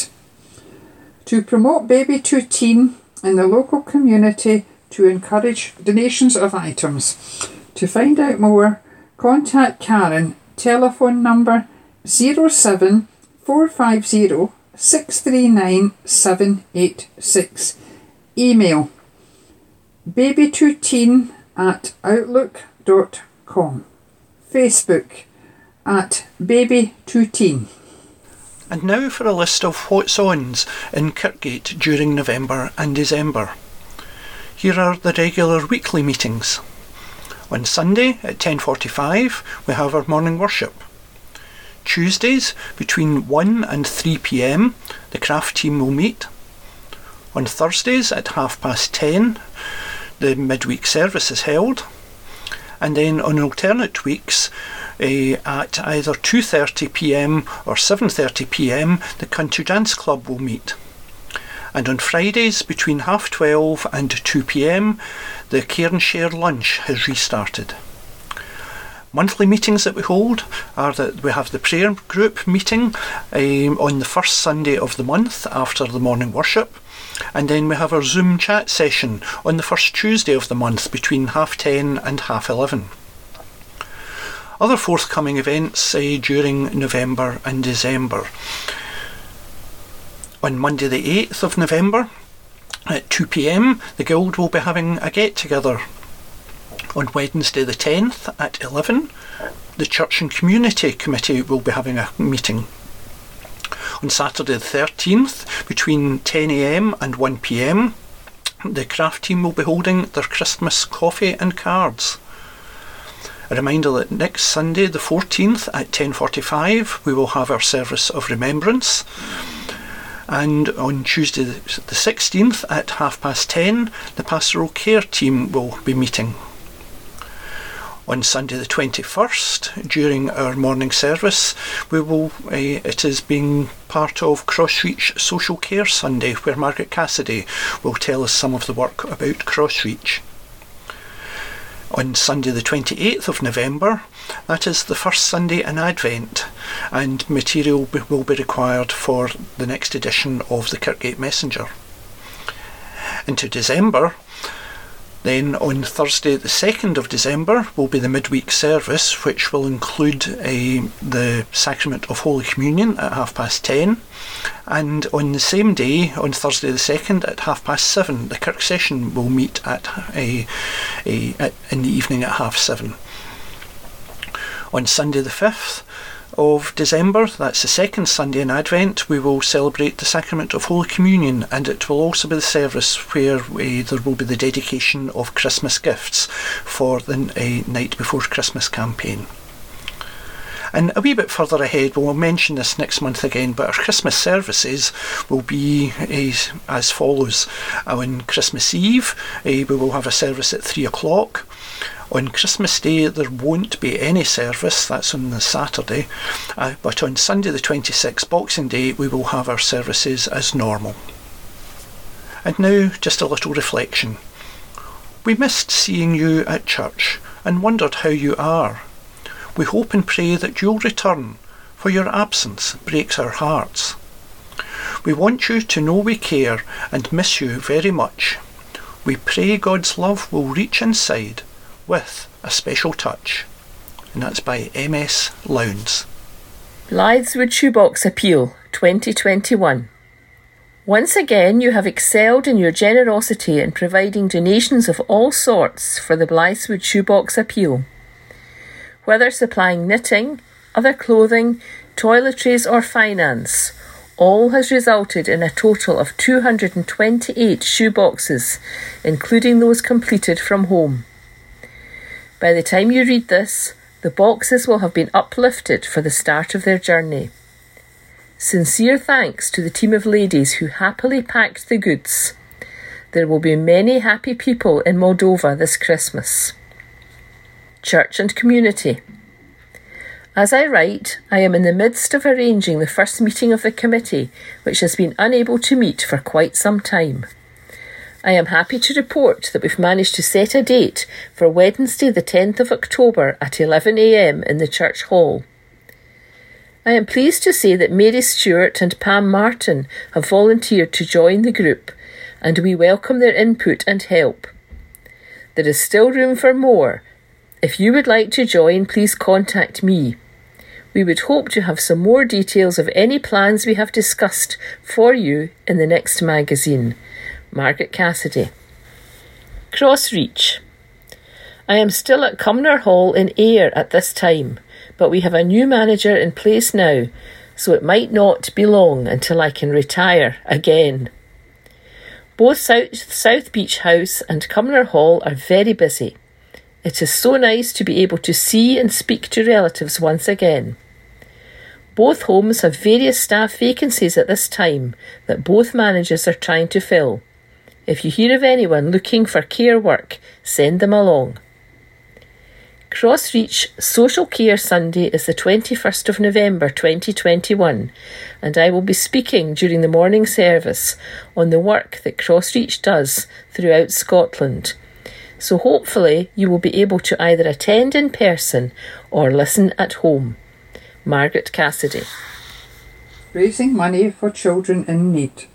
[1.25, 7.49] To promote baby to teen in the local community to encourage donations of items.
[7.75, 8.81] To find out more,
[9.17, 11.67] contact Karen, telephone number
[12.05, 13.07] 07
[13.43, 17.77] 450 639 786.
[18.37, 18.89] Email
[20.07, 23.85] baby2teen at outlook.com.
[24.51, 25.23] Facebook
[25.85, 27.67] at baby2teen.
[28.69, 33.51] And now for a list of what's ons in Kirkgate during November and December.
[34.55, 36.59] Here are the regular weekly meetings.
[37.49, 40.83] On Sunday at 10:45 we have our morning worship.
[41.85, 44.75] Tuesdays between 1 and 3 p.m.
[45.11, 46.25] the craft team will meet.
[47.33, 49.39] On Thursdays at half past 10
[50.19, 51.85] the midweek service is held.
[52.81, 54.49] And then on alternate weeks
[54.99, 57.37] uh, at either 2:30 p.m.
[57.65, 58.99] or 7:30 p.m.
[59.19, 60.75] the Country Dance Club will meet.
[61.73, 64.99] And on Fridays between half 12 and 2 p.m.
[65.49, 67.75] the Care and Share lunch has restarted.
[69.13, 70.43] Monthly meetings that we hold
[70.75, 72.93] are that we have the prayer group meeting
[73.31, 76.75] um, on the first Sunday of the month after the morning worship.
[77.33, 80.91] And then we have our Zoom chat session on the first Tuesday of the month
[80.91, 82.89] between half 10 and half 11.
[84.59, 88.27] Other forthcoming events uh, during November and December.
[90.41, 92.09] On Monday, the 8th of November
[92.87, 95.81] at 2 pm, the Guild will be having a get together.
[96.95, 99.11] On Wednesday, the 10th at 11,
[99.77, 102.65] the Church and Community Committee will be having a meeting.
[104.01, 107.93] On Saturday, the 13th, between 10am and 1pm,
[108.65, 112.17] the craft team will be holding their Christmas coffee and cards.
[113.49, 118.29] A reminder that next Sunday, the 14th at 10:45, we will have our service of
[118.29, 119.05] remembrance.
[120.27, 125.93] And on Tuesday, the 16th at half past 10, the pastoral care team will be
[125.93, 126.35] meeting.
[128.05, 131.55] On Sunday, the 21st, during our morning service,
[131.89, 132.33] we will.
[132.51, 137.45] Uh, it is being part of Crossreach Social Care Sunday, where Margaret Cassidy
[137.81, 140.19] will tell us some of the work about Crossreach
[141.91, 144.01] on Sunday, the 28th of November.
[144.47, 146.45] That is the first Sunday in Advent,
[146.91, 151.67] and material will be required for the next edition of the Kirkgate Messenger.
[153.25, 154.15] Into December,
[155.27, 160.25] then on Thursday, the 2nd of December, will be the midweek service, which will include
[160.39, 163.97] a, the sacrament of Holy Communion at half past 10.
[164.67, 168.61] And on the same day, on Thursday the 2nd, at half past 7, the Kirk
[168.61, 170.47] session will meet at a,
[171.05, 172.93] a, at, in the evening at half 7.
[174.73, 175.83] On Sunday the 5th,
[176.37, 180.87] of December, that's the second Sunday in Advent, we will celebrate the Sacrament of Holy
[180.87, 185.09] Communion, and it will also be the service where uh, there will be the dedication
[185.11, 186.25] of Christmas gifts
[186.63, 189.25] for the uh, Night Before Christmas campaign.
[190.73, 194.15] And a wee bit further ahead, we'll mention this next month again, but our Christmas
[194.15, 194.91] services
[195.29, 197.47] will be as, as follows.
[197.85, 201.46] On Christmas Eve, uh, we will have a service at 3 o'clock.
[202.09, 206.07] On Christmas Day, there won't be any service, that's on the Saturday,
[206.57, 210.95] uh, but on Sunday, the 26th, Boxing Day, we will have our services as normal.
[212.45, 214.15] And now, just a little reflection.
[215.25, 218.83] We missed seeing you at church and wondered how you are.
[219.57, 221.37] We hope and pray that you'll return,
[221.75, 223.95] for your absence breaks our hearts.
[225.03, 228.37] We want you to know we care and miss you very much.
[229.03, 231.41] We pray God's love will reach inside
[231.87, 233.45] with a special touch.
[234.13, 236.05] and that's by MS Lowndes.
[236.89, 239.89] Blythswood Shoebox Appeal 2021.
[240.85, 246.15] Once again, you have excelled in your generosity in providing donations of all sorts for
[246.15, 247.83] the Blythswood Shoebox Appeal.
[249.03, 250.39] Whether supplying knitting,
[250.73, 251.61] other clothing,
[251.97, 253.73] toiletries, or finance,
[254.15, 258.59] all has resulted in a total of 228 shoeboxes,
[259.03, 261.05] including those completed from home.
[262.39, 266.53] By the time you read this, the boxes will have been uplifted for the start
[266.53, 267.31] of their journey.
[268.37, 272.33] Sincere thanks to the team of ladies who happily packed the goods.
[273.11, 276.53] There will be many happy people in Moldova this Christmas.
[277.81, 279.01] Church and Community.
[280.35, 283.71] As I write, I am in the midst of arranging the first meeting of the
[283.71, 284.29] committee,
[284.61, 287.25] which has been unable to meet for quite some time.
[288.27, 292.21] I am happy to report that we've managed to set a date for Wednesday, the
[292.21, 295.45] 10th of October at 11am in the church hall.
[296.85, 301.43] I am pleased to say that Mary Stewart and Pam Martin have volunteered to join
[301.43, 301.89] the group,
[302.41, 304.45] and we welcome their input and help.
[305.55, 307.03] There is still room for more.
[307.61, 310.17] If you would like to join, please contact me.
[310.93, 315.13] We would hope to have some more details of any plans we have discussed for
[315.13, 316.95] you in the next magazine.
[317.51, 318.49] Margaret Cassidy.
[319.71, 320.59] Crossreach.
[321.67, 324.59] I am still at Cumnor Hall in Ayr at this time,
[324.97, 327.07] but we have a new manager in place now,
[327.55, 331.09] so it might not be long until I can retire again.
[332.37, 336.15] Both South, South Beach House and Cumnor Hall are very busy.
[336.83, 340.77] It is so nice to be able to see and speak to relatives once again.
[341.95, 344.95] Both homes have various staff vacancies at this time
[345.25, 347.21] that both managers are trying to fill.
[347.87, 351.37] If you hear of anyone looking for care work, send them along.
[352.91, 357.91] Crossreach Social Care Sunday is the 21st of November 2021,
[358.41, 360.97] and I will be speaking during the morning service
[361.35, 364.73] on the work that Crossreach does throughout Scotland.
[365.39, 368.73] So hopefully you will be able to either attend in person
[369.11, 370.35] or listen at home.
[371.05, 372.03] Margaret Cassidy.
[373.31, 375.47] Raising money for children in need.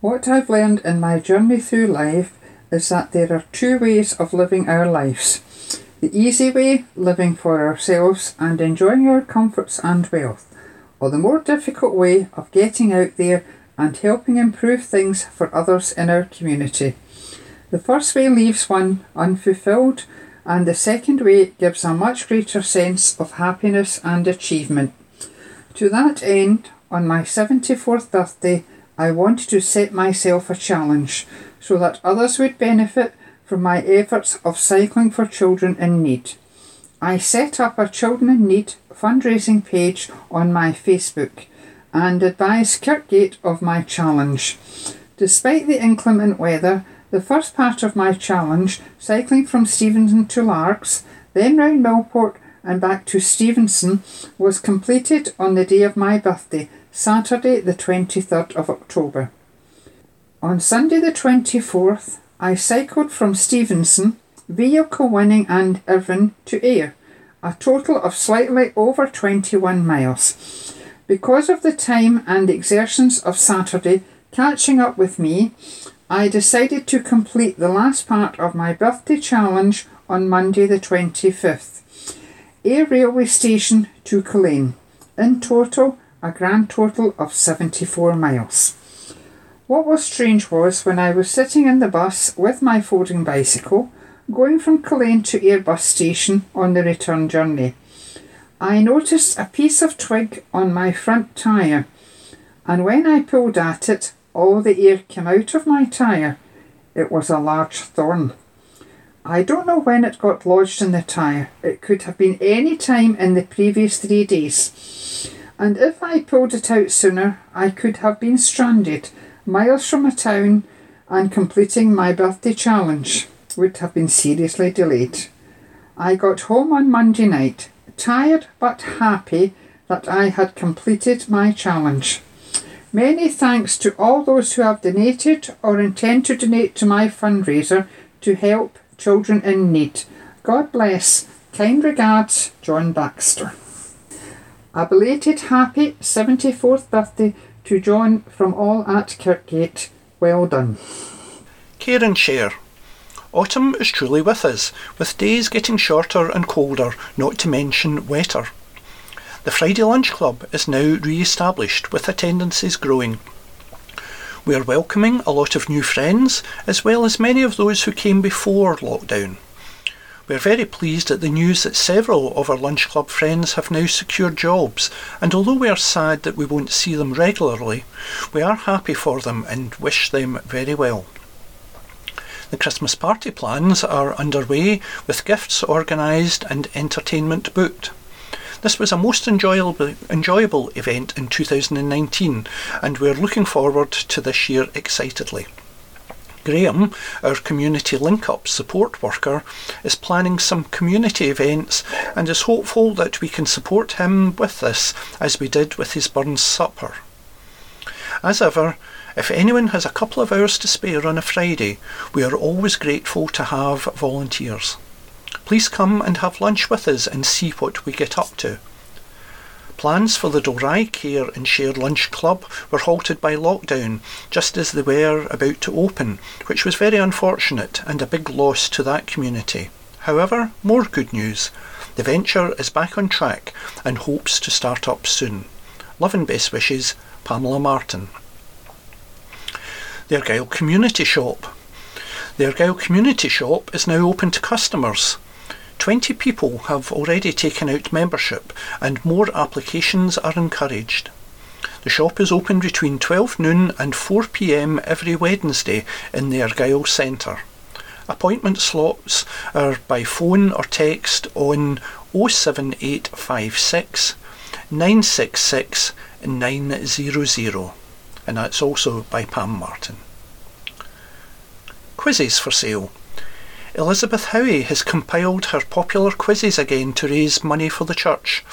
[0.00, 2.38] What I've learned in my journey through life
[2.72, 5.42] is that there are two ways of living our lives.
[6.00, 10.46] The easy way, living for ourselves and enjoying our comforts and wealth,
[11.00, 13.44] or the more difficult way of getting out there
[13.76, 16.94] and helping improve things for others in our community.
[17.70, 20.06] The first way leaves one unfulfilled
[20.46, 24.94] and the second way gives a much greater sense of happiness and achievement.
[25.74, 28.64] To that end, on my 74th birthday,
[29.00, 31.26] I wanted to set myself a challenge
[31.58, 33.14] so that others would benefit
[33.46, 36.32] from my efforts of cycling for children in need.
[37.00, 41.46] I set up a Children in Need fundraising page on my Facebook
[41.94, 44.58] and advised Kirkgate of my challenge.
[45.16, 51.04] Despite the inclement weather, the first part of my challenge, cycling from Stevenston to Largs,
[51.32, 54.00] then round Millport and back to Stevenston,
[54.36, 59.30] was completed on the day of my birthday, Saturday the 23rd of October.
[60.42, 64.16] On Sunday the 24th, I cycled from Stevenston,
[64.48, 66.94] vehicle winning and Irvine to Ayr,
[67.42, 70.74] a total of slightly over 21 miles.
[71.06, 75.52] Because of the time and exertions of Saturday catching up with me,
[76.08, 82.16] I decided to complete the last part of my birthday challenge on Monday the 25th.
[82.64, 84.72] Ayr Railway Station to Culzean.
[85.16, 88.76] In total, a grand total of 74 miles.
[89.66, 93.90] What was strange was when I was sitting in the bus with my folding bicycle,
[94.30, 97.74] going from Culzean to Ayr bus station on the return journey.
[98.60, 101.86] I noticed a piece of twig on my front tyre,
[102.66, 106.38] and when I pulled at it, all the air came out of my tyre.
[106.94, 108.34] It was a large thorn.
[109.24, 111.50] I don't know when it got lodged in the tyre.
[111.62, 115.30] It could have been any time in the previous three days.
[115.60, 119.10] And if I pulled it out sooner, I could have been stranded
[119.44, 120.64] miles from a town
[121.10, 125.26] and completing my birthday challenge would have been seriously delayed.
[125.98, 129.52] I got home on Monday night, tired but happy
[129.86, 132.22] that I had completed my challenge.
[132.90, 137.86] Many thanks to all those who have donated or intend to donate to my fundraiser
[138.22, 140.04] to help children in need.
[140.42, 141.28] God bless.
[141.52, 143.52] Kind regards, John Baxter.
[144.72, 149.88] A belated happy 74th birthday to John from all at Kirkgate.
[150.20, 150.78] Well done.
[151.80, 152.52] Care and share.
[153.32, 158.46] Autumn is truly with us, with days getting shorter and colder, not to mention wetter.
[159.42, 163.18] The Friday Lunch Club is now re established with attendances growing.
[164.44, 167.92] We are welcoming a lot of new friends, as well as many of those who
[167.92, 169.36] came before lockdown.
[170.30, 173.68] We are very pleased at the news that several of our lunch club friends have
[173.68, 174.88] now secured jobs,
[175.20, 177.82] and although we are sad that we won't see them regularly,
[178.32, 181.04] we are happy for them and wish them very well.
[182.52, 187.90] The Christmas party plans are underway with gifts organised and entertainment booked.
[188.62, 192.46] This was a most enjoyable, enjoyable event in 2019,
[192.80, 195.48] and we're looking forward to this year excitedly.
[196.44, 199.44] Graham, our community link up support worker,
[199.84, 201.84] is planning some community events
[202.16, 206.08] and is hopeful that we can support him with this as we did with his
[206.08, 206.96] Burns Supper.
[208.22, 208.76] As ever,
[209.16, 211.78] if anyone has a couple of hours to spare on a Friday,
[212.14, 214.76] we are always grateful to have volunteers.
[215.44, 218.58] Please come and have lunch with us and see what we get up to.
[219.80, 224.72] Plans for the Dalry Care and Share Lunch Club were halted by lockdown just as
[224.72, 229.06] they were about to open, which was very unfortunate and a big loss to that
[229.06, 229.70] community.
[230.00, 231.50] However, more good news.
[231.96, 235.46] The venture is back on track and hopes to start up soon.
[235.98, 238.08] Love and best wishes, Pamela Martin.
[240.08, 241.56] The Argyll Community Shop.
[242.36, 245.16] The Argyll Community Shop is now open to customers.
[245.80, 248.52] 20 people have already taken out membership
[248.82, 251.10] and more applications are encouraged.
[251.82, 256.84] The shop is open between 12 noon and 4 pm every Wednesday in the Argyle
[256.84, 257.38] Centre.
[258.08, 259.24] Appointment slots
[259.54, 261.80] are by phone or text on
[262.12, 264.14] 07856
[264.70, 265.92] 966
[266.26, 267.70] 900
[268.26, 269.96] and that's also by Pam Martin.
[271.96, 272.90] Quizzes for sale.
[273.80, 278.44] Elizabeth Howie has compiled her popular quizzes again to raise money for the church.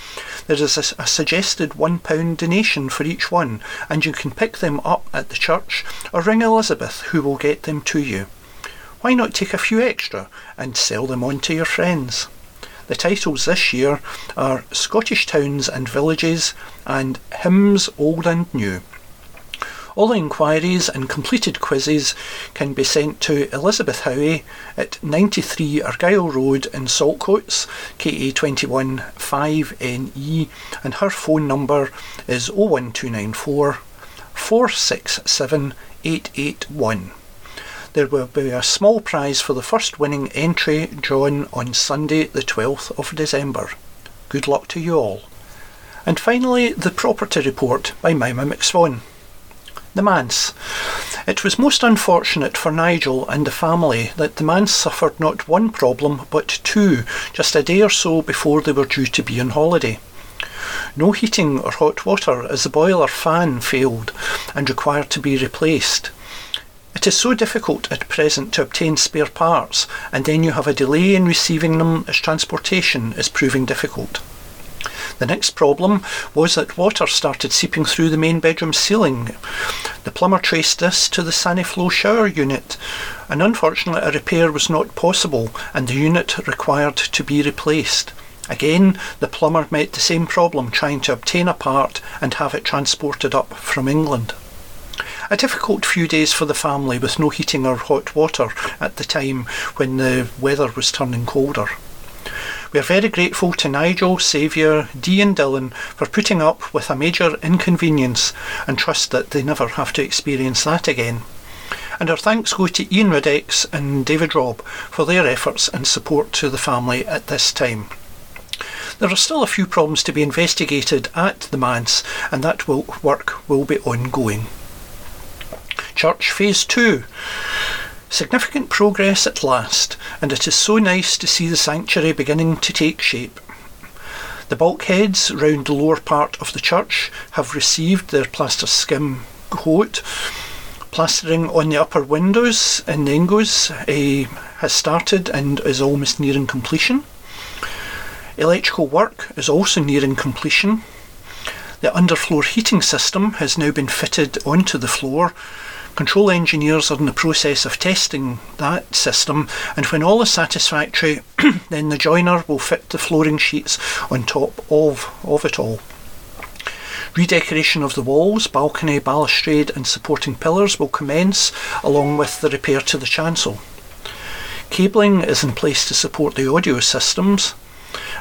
[0.48, 3.60] There is a, a, suggested £1 donation for each one,
[3.90, 7.64] and you can pick them up at the church or ring Elizabeth, who will get
[7.64, 8.28] them to you.
[9.02, 12.30] Why not take a few extra and sell them on to your friends?
[12.88, 14.00] The titles this year
[14.38, 16.54] are Scottish Towns and Villages
[16.86, 18.80] and Hymns Old and New.
[19.98, 22.14] All inquiries and completed quizzes
[22.54, 24.46] can be sent to Elizabeth Howie
[24.78, 27.66] at 93 Argyle Road in Saltcoats,
[27.98, 30.50] KA21 5NE,
[30.84, 31.90] and her phone number
[32.28, 33.80] is 01294
[34.36, 35.74] 467
[36.04, 37.12] 881.
[37.94, 42.42] There will be a small prize for the first winning entry drawn on Sunday, the
[42.42, 43.72] 12th of December.
[44.30, 45.24] Good luck to you all.
[46.06, 49.00] And finally, the property report by Mima McSwan
[49.98, 50.54] the manse.
[51.28, 55.72] It was most unfortunate for Nigel and the family that the manse suffered not one
[55.72, 59.50] problem but two just a day or so before they were due to be on
[59.50, 60.00] holiday.
[60.96, 64.14] No heating or hot water as the boiler fan failed
[64.56, 66.12] and required to be replaced.
[66.96, 70.74] It is so difficult at present to obtain spare parts, and then you have a
[70.74, 74.22] delay in receiving them as transportation is proving difficult.
[75.20, 76.04] The next problem
[76.36, 79.36] was that water started seeping through the main bedroom ceiling.
[80.04, 82.78] The plumber traced this to the Saniflo shower unit,
[83.28, 88.14] and unfortunately, a repair was not possible and the unit required to be replaced.
[88.50, 92.64] Again, the plumber met the same problem trying to obtain a part and have it
[92.64, 94.34] transported up from England.
[95.30, 98.50] A difficult few days for the family with no heating or hot water
[98.80, 99.46] at the time
[99.76, 101.68] when the weather was turning colder.
[102.74, 106.96] We are very grateful to Nigel, Saviour, Dee and Dylan for putting up with a
[106.96, 108.34] major inconvenience
[108.68, 111.22] and trust that they never have to experience that again.
[112.00, 116.34] And our thanks go to Ian Ridex and David Robb for their efforts and support
[116.34, 117.86] to the family at this time.
[119.00, 123.50] There are still a few problems to be investigated at the manse, and that work
[123.50, 124.48] will be ongoing.
[125.96, 127.04] Church Phase 2.
[128.10, 132.72] Significant progress at last, and it is so nice to see the sanctuary beginning to
[132.72, 133.40] take shape.
[134.50, 140.02] The bulkheads round the lower part of the church have received their plaster skim coat.
[140.92, 144.30] Plastering on the upper windows in the ingos uh,
[144.60, 147.04] has started and is almost nearing completion.
[148.38, 150.84] Electrical work is also nearing completion.
[151.82, 155.34] The underfloor heating system has now been fitted onto the floor
[155.98, 161.22] Control engineers are in the process of testing that system, and when all is satisfactory,
[161.72, 163.80] then the joiner will fit the flooring sheets
[164.12, 165.80] on top of, of it all.
[167.16, 171.52] Redecoration of the walls, balcony, balustrade, and supporting pillars will commence,
[171.84, 173.58] along with the repair to the chancel.
[174.70, 177.56] Cabling is in place to support the audio systems,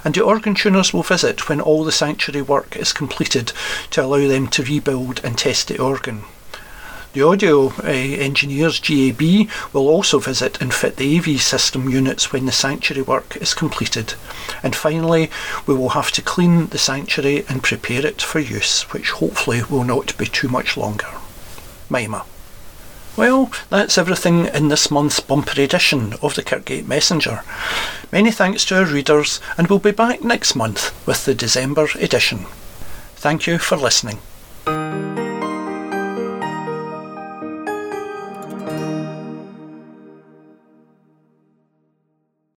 [0.03, 3.53] and the organ tuners will visit when all the sanctuary work is completed
[3.91, 6.25] to allow them to rebuild and test the organ.
[7.17, 12.45] The audio uh, engineers GAB will also visit and fit the AV system units when
[12.45, 14.13] the sanctuary work is completed.
[14.63, 15.31] And finally,
[15.67, 19.85] we will have to clean the sanctuary and prepare it for use, which hopefully will
[19.85, 21.09] not be too much longer.
[21.89, 22.27] Mima.
[23.17, 27.41] Well, that's everything in this month's bumper edition of the Kirkgate Messenger.
[28.13, 32.45] Many thanks to our readers, and we'll be back next month with the December edition.
[33.15, 34.19] Thank you for listening.